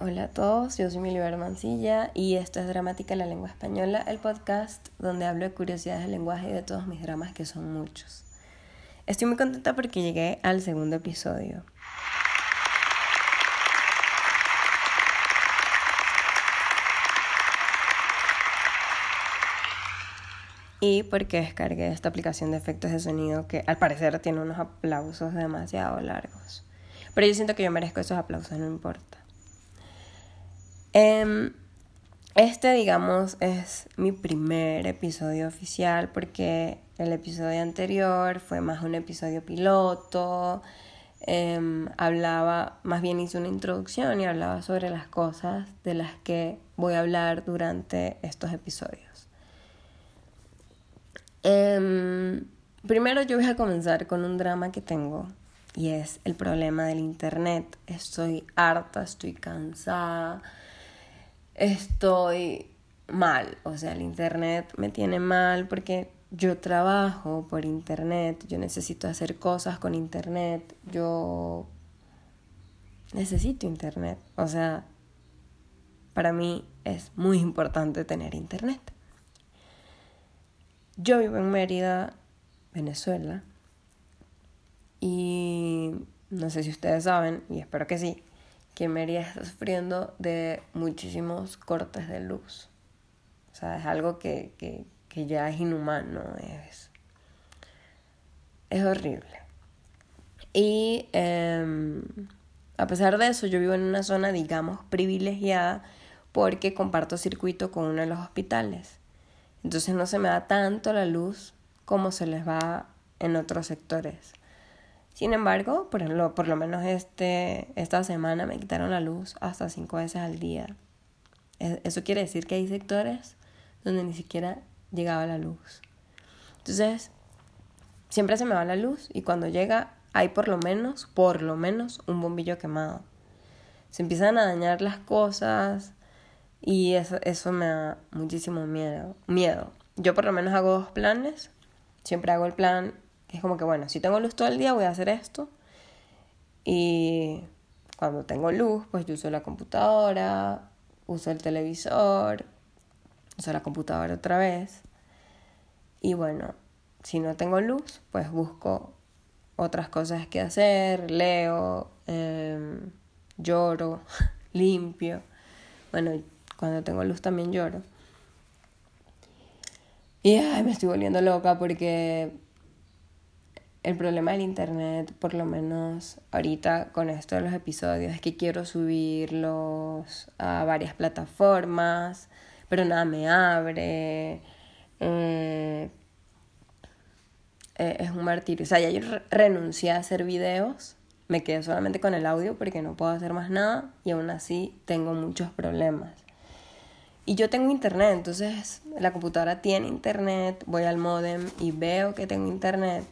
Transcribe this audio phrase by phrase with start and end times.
[0.00, 4.04] Hola a todos, yo soy Miliber Mancilla y esto es Dramática en la Lengua Española,
[4.06, 7.72] el podcast donde hablo de curiosidades del lenguaje y de todos mis dramas, que son
[7.72, 8.22] muchos.
[9.06, 11.64] Estoy muy contenta porque llegué al segundo episodio.
[20.78, 25.34] Y porque descargué esta aplicación de efectos de sonido que al parecer tiene unos aplausos
[25.34, 26.64] demasiado largos.
[27.14, 29.17] Pero yo siento que yo merezco esos aplausos, no importa.
[31.00, 31.52] Em,
[32.34, 39.40] este, digamos, es mi primer episodio oficial porque el episodio anterior fue más un episodio
[39.44, 40.60] piloto.
[41.20, 46.58] Em, hablaba, más bien hice una introducción y hablaba sobre las cosas de las que
[46.74, 49.28] voy a hablar durante estos episodios.
[51.44, 52.44] Em,
[52.84, 55.28] primero yo voy a comenzar con un drama que tengo
[55.76, 57.78] y es el problema del internet.
[57.86, 60.42] Estoy harta, estoy cansada
[61.58, 62.70] estoy
[63.08, 69.08] mal, o sea, el internet me tiene mal porque yo trabajo por internet, yo necesito
[69.08, 71.66] hacer cosas con internet, yo
[73.12, 74.84] necesito internet, o sea,
[76.12, 78.80] para mí es muy importante tener internet.
[80.96, 82.12] Yo vivo en Mérida,
[82.74, 83.44] Venezuela,
[85.00, 85.92] y
[86.30, 88.22] no sé si ustedes saben, y espero que sí,
[88.78, 92.68] que Mérida está sufriendo de muchísimos cortes de luz.
[93.50, 96.22] O sea, es algo que, que, ya es inhumano,
[96.68, 96.92] es,
[98.70, 99.40] es horrible.
[100.52, 102.04] Y em,
[102.76, 105.82] a pesar de eso, yo vivo en una zona, digamos, privilegiada
[106.30, 109.00] porque comparto circuito con uno de los hospitales.
[109.64, 111.52] Entonces no se me da tanto la luz
[111.84, 112.86] como se les va
[113.18, 114.34] en otros sectores.
[115.18, 119.68] Sin embargo, por lo, por lo menos este, esta semana me quitaron la luz hasta
[119.68, 120.76] cinco veces al día.
[121.58, 123.34] Eso quiere decir que hay sectores
[123.82, 124.60] donde ni siquiera
[124.92, 125.82] llegaba la luz.
[126.58, 127.10] Entonces,
[128.08, 131.56] siempre se me va la luz y cuando llega hay por lo menos, por lo
[131.56, 133.00] menos un bombillo quemado.
[133.90, 135.94] Se empiezan a dañar las cosas
[136.60, 139.16] y eso, eso me da muchísimo miedo.
[139.26, 139.72] miedo.
[139.96, 141.50] Yo por lo menos hago dos planes.
[142.04, 142.94] Siempre hago el plan
[143.32, 145.48] es como que, bueno, si tengo luz todo el día voy a hacer esto.
[146.64, 147.44] Y
[147.96, 150.70] cuando tengo luz, pues yo uso la computadora,
[151.06, 152.44] uso el televisor,
[153.38, 154.82] uso la computadora otra vez.
[156.00, 156.54] Y bueno,
[157.02, 158.92] si no tengo luz, pues busco
[159.56, 162.92] otras cosas que hacer, leo, em,
[163.36, 164.00] lloro,
[164.52, 165.22] limpio.
[165.90, 166.22] Bueno,
[166.56, 167.82] cuando tengo luz también lloro.
[170.22, 172.32] Y ay, me estoy volviendo loca porque
[173.82, 178.36] el problema del internet, por lo menos ahorita con esto de los episodios, es que
[178.36, 182.28] quiero subirlos a varias plataformas,
[182.68, 184.42] pero nada me abre.
[185.00, 185.90] Eh,
[187.78, 188.64] eh, es un martirio.
[188.64, 189.00] O sea, ya yo
[189.30, 190.96] renuncié a hacer videos,
[191.28, 194.74] me quedé solamente con el audio porque no puedo hacer más nada y aún así
[194.84, 196.12] tengo muchos problemas.
[197.24, 202.26] Y yo tengo internet, entonces la computadora tiene internet, voy al modem y veo que
[202.26, 203.04] tengo internet,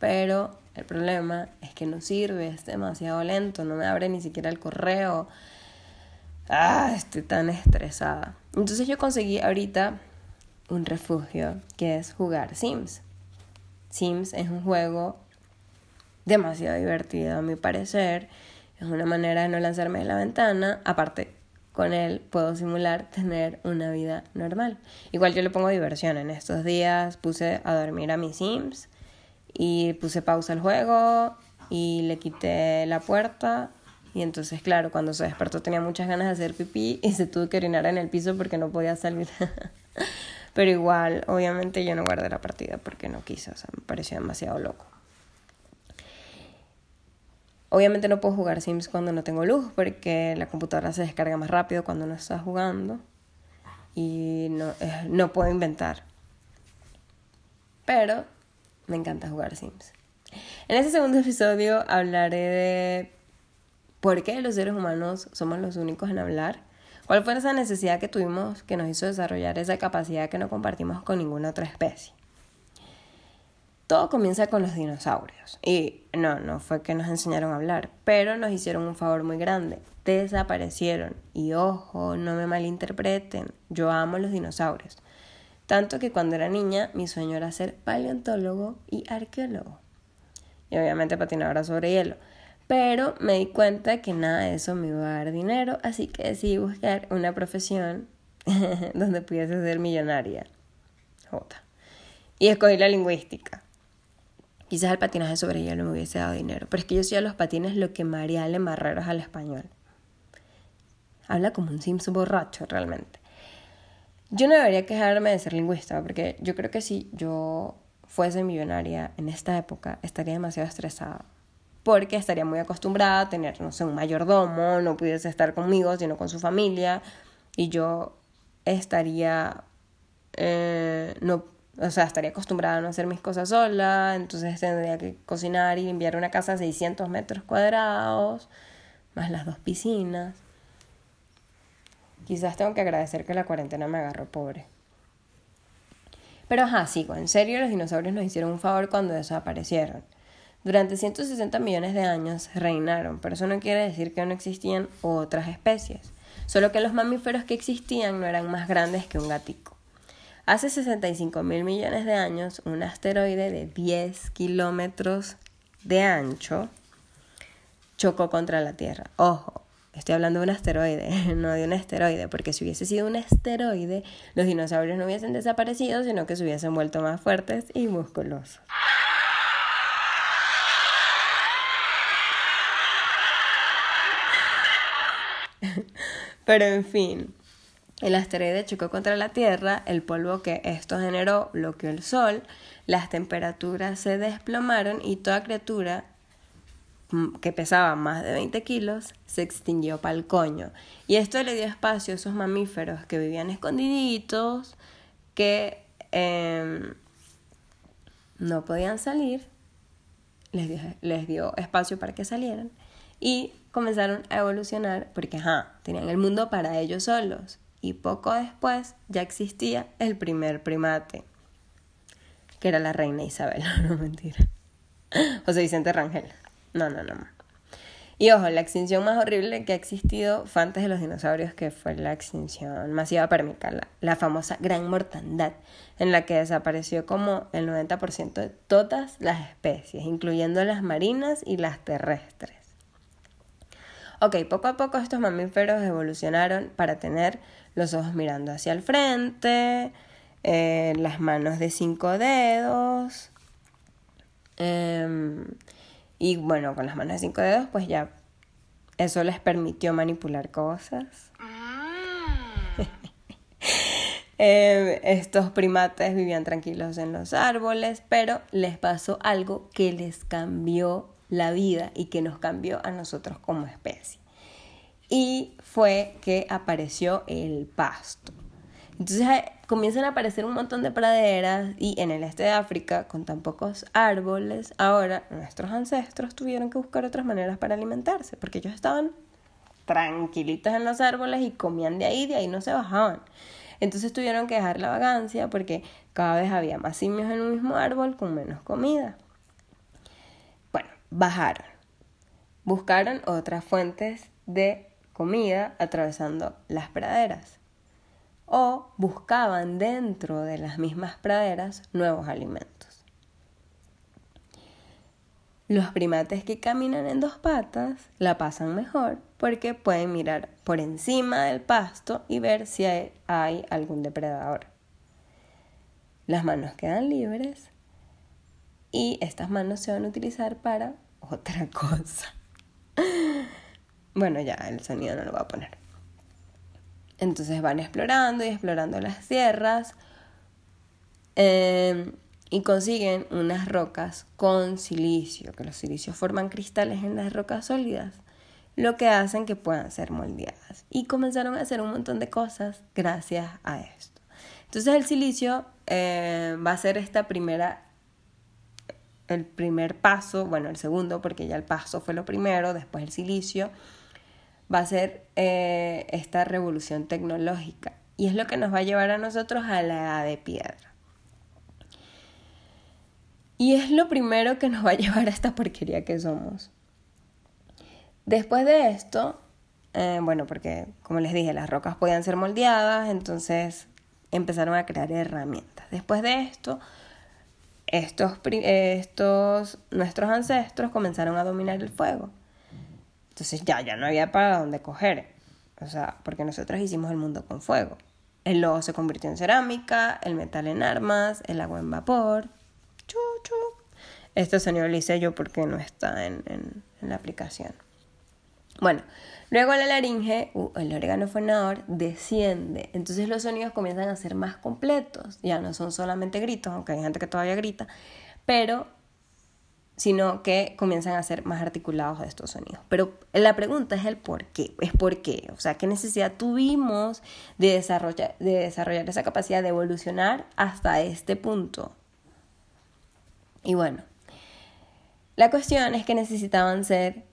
[0.00, 4.48] pero el problema es que no sirve, es demasiado lento, no me abre ni siquiera
[4.48, 5.28] el correo.
[6.48, 8.34] Ah, estoy tan estresada.
[8.56, 10.00] Entonces yo conseguí ahorita
[10.70, 13.02] un refugio que es jugar Sims.
[13.90, 15.18] Sims es un juego
[16.24, 18.28] demasiado divertido a mi parecer.
[18.80, 20.80] Es una manera de no lanzarme de la ventana.
[20.84, 21.34] Aparte,
[21.72, 24.78] con él puedo simular tener una vida normal.
[25.12, 26.16] Igual yo le pongo diversión.
[26.16, 28.88] En estos días puse a dormir a mis Sims
[29.54, 31.36] y puse pausa al juego
[31.68, 33.70] y le quité la puerta.
[34.12, 37.48] Y entonces claro cuando se despertó tenía muchas ganas de hacer pipí y se tuvo
[37.48, 39.28] que orinar en el piso porque no podía salir.
[40.54, 44.20] Pero igual obviamente yo no guardé la partida porque no quise o sea me pareció
[44.20, 44.84] demasiado loco.
[47.68, 51.50] Obviamente no puedo jugar Sims cuando no tengo luz porque la computadora se descarga más
[51.50, 52.98] rápido cuando no está jugando
[53.94, 56.02] y no, eh, no puedo inventar.
[57.84, 58.24] Pero
[58.90, 59.92] me encanta jugar Sims.
[60.68, 63.12] En este segundo episodio hablaré de
[64.00, 66.60] por qué los seres humanos somos los únicos en hablar,
[67.06, 71.02] cuál fue esa necesidad que tuvimos que nos hizo desarrollar esa capacidad que no compartimos
[71.02, 72.12] con ninguna otra especie.
[73.86, 75.58] Todo comienza con los dinosaurios.
[75.62, 79.36] Y no, no fue que nos enseñaron a hablar, pero nos hicieron un favor muy
[79.36, 79.80] grande.
[80.04, 81.16] Desaparecieron.
[81.34, 84.96] Y ojo, no me malinterpreten, yo amo los dinosaurios.
[85.70, 89.78] Tanto que cuando era niña mi sueño era ser paleontólogo y arqueólogo.
[90.68, 92.16] Y obviamente patinadora sobre hielo.
[92.66, 96.24] Pero me di cuenta que nada de eso me iba a dar dinero, así que
[96.24, 98.08] decidí buscar una profesión
[98.94, 100.44] donde pudiese ser millonaria.
[101.30, 101.62] J.
[102.40, 103.62] Y escogí la lingüística.
[104.66, 107.20] Quizás el patinaje sobre hielo me hubiese dado dinero, pero es que yo soy a
[107.20, 109.66] los patines lo que María Ale Marrero es al español.
[111.28, 113.19] Habla como un Sims borracho realmente.
[114.30, 117.74] Yo no debería quejarme de ser lingüista, porque yo creo que si yo
[118.06, 121.24] fuese millonaria en esta época, estaría demasiado estresada.
[121.82, 126.16] Porque estaría muy acostumbrada a tener, no sé, un mayordomo, no pudiese estar conmigo, sino
[126.16, 127.02] con su familia.
[127.56, 128.16] Y yo
[128.64, 129.64] estaría,
[130.36, 131.44] eh, no,
[131.78, 135.84] o sea, estaría acostumbrada a no hacer mis cosas sola, entonces tendría que cocinar y
[135.84, 138.48] limpiar una casa a 600 metros cuadrados,
[139.14, 140.36] más las dos piscinas.
[142.30, 144.64] Quizás tengo que agradecer que la cuarentena me agarró pobre.
[146.46, 150.04] Pero ajá, sigo, en serio los dinosaurios nos hicieron un favor cuando desaparecieron.
[150.62, 155.48] Durante 160 millones de años reinaron, pero eso no quiere decir que no existían otras
[155.48, 156.12] especies,
[156.46, 159.76] solo que los mamíferos que existían no eran más grandes que un gatico.
[160.46, 165.34] Hace 65 mil millones de años, un asteroide de 10 kilómetros
[165.82, 166.68] de ancho
[167.96, 169.10] chocó contra la Tierra.
[169.16, 173.16] Ojo, Estoy hablando de un asteroide, no de un asteroide, porque si hubiese sido un
[173.16, 174.04] asteroide,
[174.34, 178.60] los dinosaurios no hubiesen desaparecido, sino que se hubiesen vuelto más fuertes y musculosos.
[186.44, 187.34] Pero en fin,
[188.00, 192.44] el asteroide chocó contra la Tierra, el polvo que esto generó bloqueó el Sol,
[192.86, 196.04] las temperaturas se desplomaron y toda criatura
[197.40, 200.70] que pesaba más de 20 kilos, se extinguió pa'l coño.
[201.06, 204.76] Y esto le dio espacio a esos mamíferos que vivían escondiditos,
[205.34, 206.94] que em,
[208.38, 209.46] no podían salir,
[210.52, 212.70] les dio, les dio espacio para que salieran
[213.20, 217.58] y comenzaron a evolucionar porque, ajá, tenían el mundo para ellos solos.
[217.82, 221.24] Y poco después ya existía el primer primate,
[222.58, 224.38] que era la reina Isabel, no mentira.
[225.44, 226.24] José Vicente Rangel.
[226.72, 227.40] No, no, no.
[228.20, 231.70] Y ojo, la extinción más horrible que ha existido fue antes de los dinosaurios, que
[231.70, 233.72] fue la extinción masiva pérmica,
[234.02, 235.52] la, famosa gran mortandad,
[235.98, 241.56] en la que desapareció como el 90% de todas las especies, incluyendo las marinas y
[241.56, 242.58] las terrestres.
[244.20, 247.38] Ok, poco a poco estos mamíferos evolucionaron para tener
[247.74, 249.92] los ojos mirando hacia el frente,
[250.42, 253.30] eh, las manos de cinco dedos,
[254.58, 255.46] eh,
[256.20, 258.10] y bueno, con las manos de cinco dedos, pues ya
[258.98, 261.32] eso les permitió manipular cosas.
[261.40, 262.82] Mm.
[264.42, 271.14] Em, estos primates vivían tranquilos en los árboles, pero les pasó algo que les cambió
[271.28, 274.18] la vida y que nos cambió a nosotros como especie.
[275.10, 278.32] Y fue que apareció el pasto.
[278.92, 279.28] Entonces
[279.70, 283.40] comienzan a aparecer un montón de praderas y en el este de África, con tan
[283.40, 289.12] pocos árboles, ahora nuestros ancestros tuvieron que buscar otras maneras para alimentarse, porque ellos estaban
[289.84, 293.20] tranquilitos en los árboles y comían de ahí, de ahí no se bajaban.
[293.78, 295.84] Entonces tuvieron que dejar la vagancia porque
[296.14, 299.18] cada vez había más simios en un mismo árbol con menos comida.
[300.72, 301.68] Bueno, bajaron.
[302.64, 307.59] Buscaron otras fuentes de comida atravesando las praderas
[308.50, 313.06] o buscaban dentro de las mismas praderas nuevos alimentos.
[315.68, 321.44] Los primates que caminan en dos patas la pasan mejor porque pueden mirar por encima
[321.44, 324.66] del pasto y ver si hay, algún depredador.
[326.26, 327.70] Las manos quedan libres
[328.90, 332.34] y estas manos se van a utilizar para otra cosa.
[334.12, 335.79] Bueno, ya el sonido no lo voy a poner.
[337.20, 339.94] Entonces van explorando y explorando las tierras
[341.36, 342.12] em,
[342.48, 348.14] y consiguen unas rocas con silicio, que los silicios forman cristales en las rocas sólidas,
[348.74, 350.86] lo que hacen que puedan ser moldeadas.
[350.88, 354.20] Y comenzaron a hacer un montón de cosas gracias a esto.
[354.64, 357.86] Entonces el silicio eh, va a ser esta primera
[359.34, 363.12] el primer paso, bueno, el segundo, porque ya el paso fue lo primero, después el
[363.12, 363.70] silicio,
[364.72, 369.10] va a ser eh, esta revolución tecnológica y es lo que nos va a llevar
[369.10, 370.94] a nosotros a la edad de piedra.
[373.56, 376.70] Y es lo primero que nos va a llevar a esta porquería que somos.
[378.26, 379.40] Después de esto,
[379.94, 383.88] eh, bueno, porque como les dije, las rocas podían ser moldeadas, entonces
[384.30, 385.86] empezaron a crear herramientas.
[385.90, 386.78] Después de esto,
[387.86, 392.30] estos, estos nuestros ancestros comenzaron a dominar el fuego
[393.40, 395.26] Entonces ya, ya no había para dónde coger.
[395.80, 397.96] O sea, porque nosotros hicimos el mundo con fuego.
[398.44, 402.48] El lobo se convirtió en cerámica, el metal en armas, el agua en vapor.
[403.06, 403.54] Chu, chu.
[404.34, 407.72] Este sonido lo hice yo porque no está en, en, la aplicación.
[408.78, 409.00] Bueno,
[409.48, 412.90] luego la laringe, uh, el órgano fonador, desciende.
[412.92, 415.38] Entonces los sonidos comienzan a ser más completos.
[415.42, 417.88] Ya no son solamente gritos, aunque hay gente que todavía grita,
[418.44, 418.86] pero
[420.00, 422.80] sino que comienzan a ser más articulados estos sonidos.
[422.88, 427.22] Pero la pregunta es el por qué, es por qué, o sea, qué necesidad tuvimos
[427.58, 431.94] de desarrollar, de desarrollar esa capacidad de evolucionar hasta este punto.
[433.62, 434.02] Y bueno,
[435.36, 437.26] la cuestión es que necesitaban ser,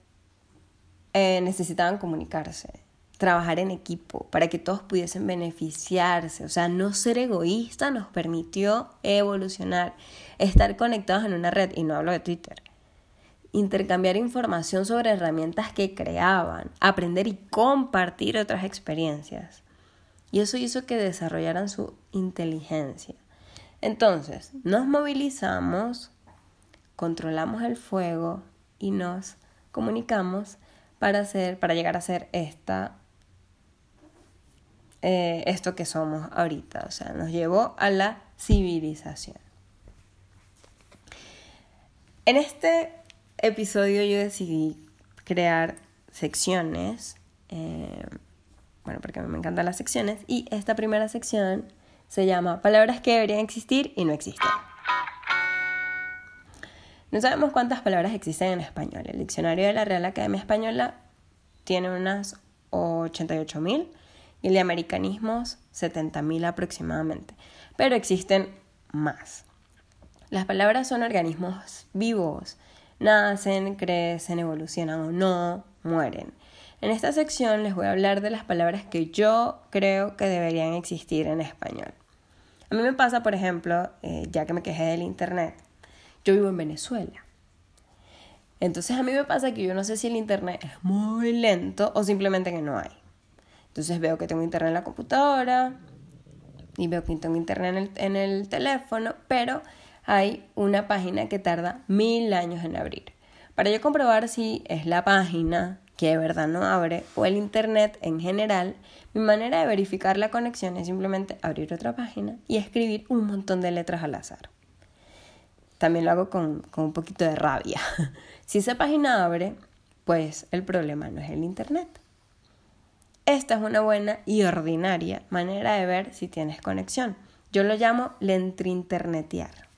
[1.14, 2.68] eh, necesitaban comunicarse,
[3.18, 8.90] trabajar en equipo para que todos pudiesen beneficiarse, o sea, no ser egoísta nos permitió
[9.02, 9.94] evolucionar
[10.38, 12.62] estar conectados en una red, y no hablo de Twitter,
[13.52, 19.62] intercambiar información sobre herramientas que creaban, aprender y compartir otras experiencias.
[20.30, 23.16] Y eso hizo que desarrollaran su inteligencia.
[23.80, 26.12] Entonces, nos movilizamos,
[26.96, 28.42] controlamos el fuego
[28.78, 29.36] y nos
[29.72, 30.58] comunicamos
[30.98, 32.96] para hacer, para llegar a ser esta,
[35.02, 36.84] eh, esto que somos ahorita.
[36.86, 39.36] O sea, nos llevó a la civilización.
[42.24, 42.92] En este
[43.38, 44.76] episodio yo decidí
[45.24, 45.76] crear
[46.10, 47.16] secciones,
[47.48, 48.06] eh,
[48.84, 51.72] bueno, porque a mí me encantan las secciones, y esta primera sección
[52.08, 54.48] se llama Palabras que deberían existir y no existen.
[57.10, 59.04] No sabemos cuántas palabras existen en español.
[59.06, 60.94] El diccionario de la Real Academia Española
[61.64, 62.36] tiene unas
[62.70, 63.88] 88.000
[64.42, 67.34] y de americanismos 70.000 aproximadamente.
[67.76, 68.54] Pero existen
[68.92, 69.44] más.
[70.30, 72.56] Las palabras son organismos vivos.
[73.00, 76.32] Nacen, crecen, evolucionan o no, mueren.
[76.80, 80.74] En esta sección les voy a hablar de las palabras que yo creo que deberían
[80.74, 81.92] existir en español.
[82.70, 85.54] A mí me pasa, por ejemplo, eh, ya que me quejé del Internet,
[86.24, 87.24] yo vivo en Venezuela.
[88.60, 91.92] Entonces a mí me pasa que yo no sé si el Internet es muy lento
[91.94, 92.90] o simplemente que no hay.
[93.78, 95.74] Entonces veo que tengo Internet en la computadora
[96.76, 99.62] y veo que tengo Internet en el, teléfono, pero
[100.04, 103.12] hay una página que tarda mil años en abrir.
[103.54, 107.98] Para yo comprobar si es la página que de verdad no abre o el Internet
[108.02, 108.74] en general,
[109.14, 113.60] mi manera de verificar la conexión es simplemente abrir otra página y escribir un montón
[113.60, 114.50] de letras al azar.
[115.78, 117.80] También lo hago con, con un poquito de rabia.
[118.44, 119.54] si esa página abre,
[120.04, 122.00] pues el problema no es el Internet.
[123.28, 127.14] Esta es una buena y ordinaria manera de ver si tienes conexión.
[127.52, 129.68] Yo lo llamo lentrinternetear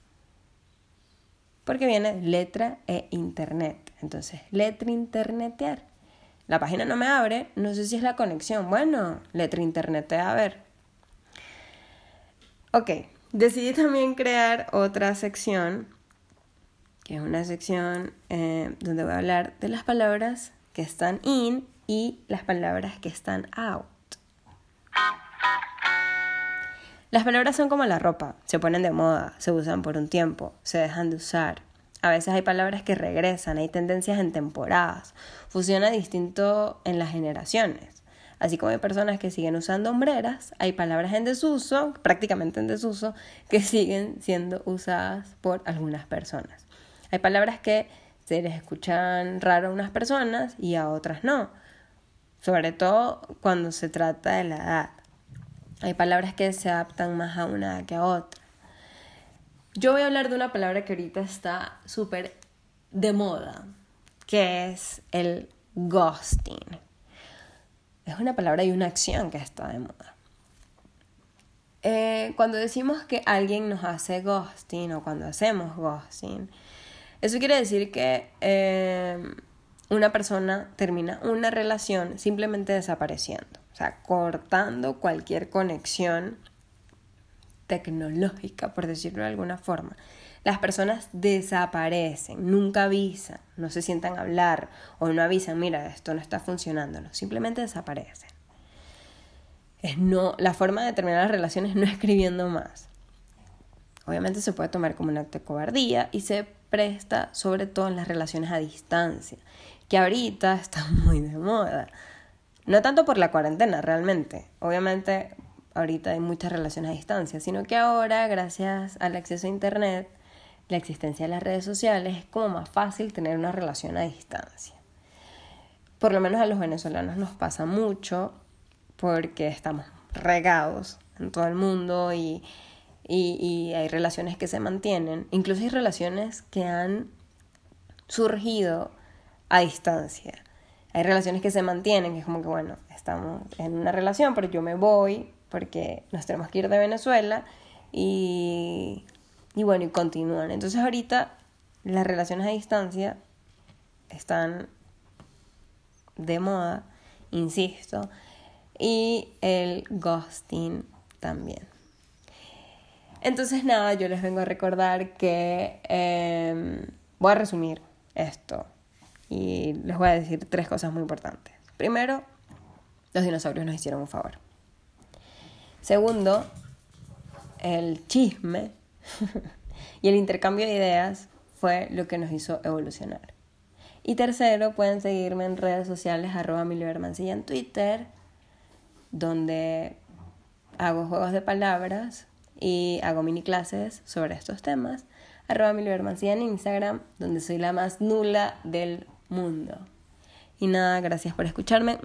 [1.64, 3.92] porque viene letra e internet.
[4.02, 5.82] Entonces, letra internetear.
[6.46, 8.70] La página no me abre, no sé si es la conexión.
[8.70, 10.58] Bueno, letra a ver.
[12.72, 12.90] Ok,
[13.32, 15.88] decidí también crear otra sección,
[17.02, 21.66] que es una sección eh, donde voy a hablar de las palabras que están in
[21.86, 23.86] y las palabras que están out.
[27.10, 30.54] Las palabras son como la ropa, se ponen de moda, se usan por un tiempo,
[30.62, 31.62] se dejan de usar.
[32.02, 35.14] A veces hay palabras que regresan, hay tendencias en temporadas,
[35.48, 38.00] funciona distinto en las generaciones.
[38.38, 43.14] Así como hay personas que siguen usando hombreras, hay palabras en desuso, prácticamente en desuso,
[43.48, 46.66] que siguen siendo usadas por algunas personas.
[47.10, 47.88] Hay palabras que
[48.30, 51.50] se les escuchan raro a unas personas y a otras no,
[52.40, 54.90] sobre todo cuando se trata de la edad.
[55.80, 58.40] Hay palabras que se adaptan más a una que a otra.
[59.74, 62.36] Yo voy a hablar de una palabra que ahorita está súper
[62.92, 63.64] de moda,
[64.28, 66.78] que es el ghosting.
[68.04, 70.14] Es una palabra y una acción que está de moda.
[71.82, 76.48] Eh, cuando decimos que alguien nos hace ghosting o cuando hacemos ghosting,
[77.20, 79.18] eso quiere decir que eh,
[79.88, 86.36] una persona termina una relación simplemente desapareciendo sea, cortando cualquier conexión
[87.66, 89.96] tecnológica, por decirlo de alguna forma.
[90.44, 96.14] Las personas desaparecen, nunca avisan, no se sientan a hablar o no avisan, mira, esto
[96.14, 98.28] no está funcionando, no, simplemente desaparecen.
[99.82, 102.89] Es no, la forma de terminar las relaciones no escribiendo más.
[104.10, 107.94] Obviamente se puede tomar como un acto de cobardía y se presta sobre todo en
[107.94, 109.38] las relaciones a distancia,
[109.88, 111.86] que ahorita está muy de moda.
[112.66, 114.48] No tanto por la cuarentena, realmente.
[114.58, 115.36] Obviamente,
[115.74, 120.08] ahorita hay muchas relaciones a distancia, sino que ahora, gracias al acceso a Internet,
[120.68, 124.74] la existencia de las redes sociales, es como más fácil tener una relación a distancia.
[126.00, 128.32] por lo menos a los venezolanos nos pasa mucho
[128.96, 132.42] porque estamos regados en todo el mundo y,
[133.12, 137.10] y, hay relaciones que se mantienen, incluso hay relaciones que han
[138.06, 138.92] surgido
[139.48, 140.44] a distancia.
[140.92, 144.48] Hay relaciones que se mantienen, que es como que, bueno, estamos en una relación, pero
[144.48, 147.44] yo me voy porque nos tenemos que ir de Venezuela
[147.90, 149.04] y,
[149.56, 150.52] y bueno, y continúan.
[150.52, 151.36] Entonces ahorita
[151.82, 153.16] las relaciones a distancia
[154.08, 154.68] están
[156.16, 156.84] de moda,
[157.32, 158.08] insisto,
[158.78, 160.84] y el ghosting
[161.18, 161.79] también.
[163.22, 166.86] Entonces nada, yo les vengo a recordar que em,
[167.18, 167.82] voy a resumir
[168.14, 168.66] esto
[169.28, 171.54] y les voy a decir tres cosas muy importantes.
[171.76, 172.22] Primero,
[173.12, 174.38] los dinosaurios nos hicieron un favor.
[175.82, 176.44] Segundo,
[177.58, 178.72] el chisme
[180.02, 183.34] y el intercambio de ideas fue lo que nos hizo evolucionar.
[184.02, 188.06] Y tercero, pueden seguirme en redes sociales, arroba en Twitter,
[189.10, 189.96] donde
[190.78, 192.26] hago juegos de palabras
[192.58, 195.04] y hago mini clases sobre estos temas.
[195.48, 199.78] Arroba Mancilla en Instagram, donde soy la más nula del mundo.
[200.58, 201.98] Y nada, gracias por escucharme.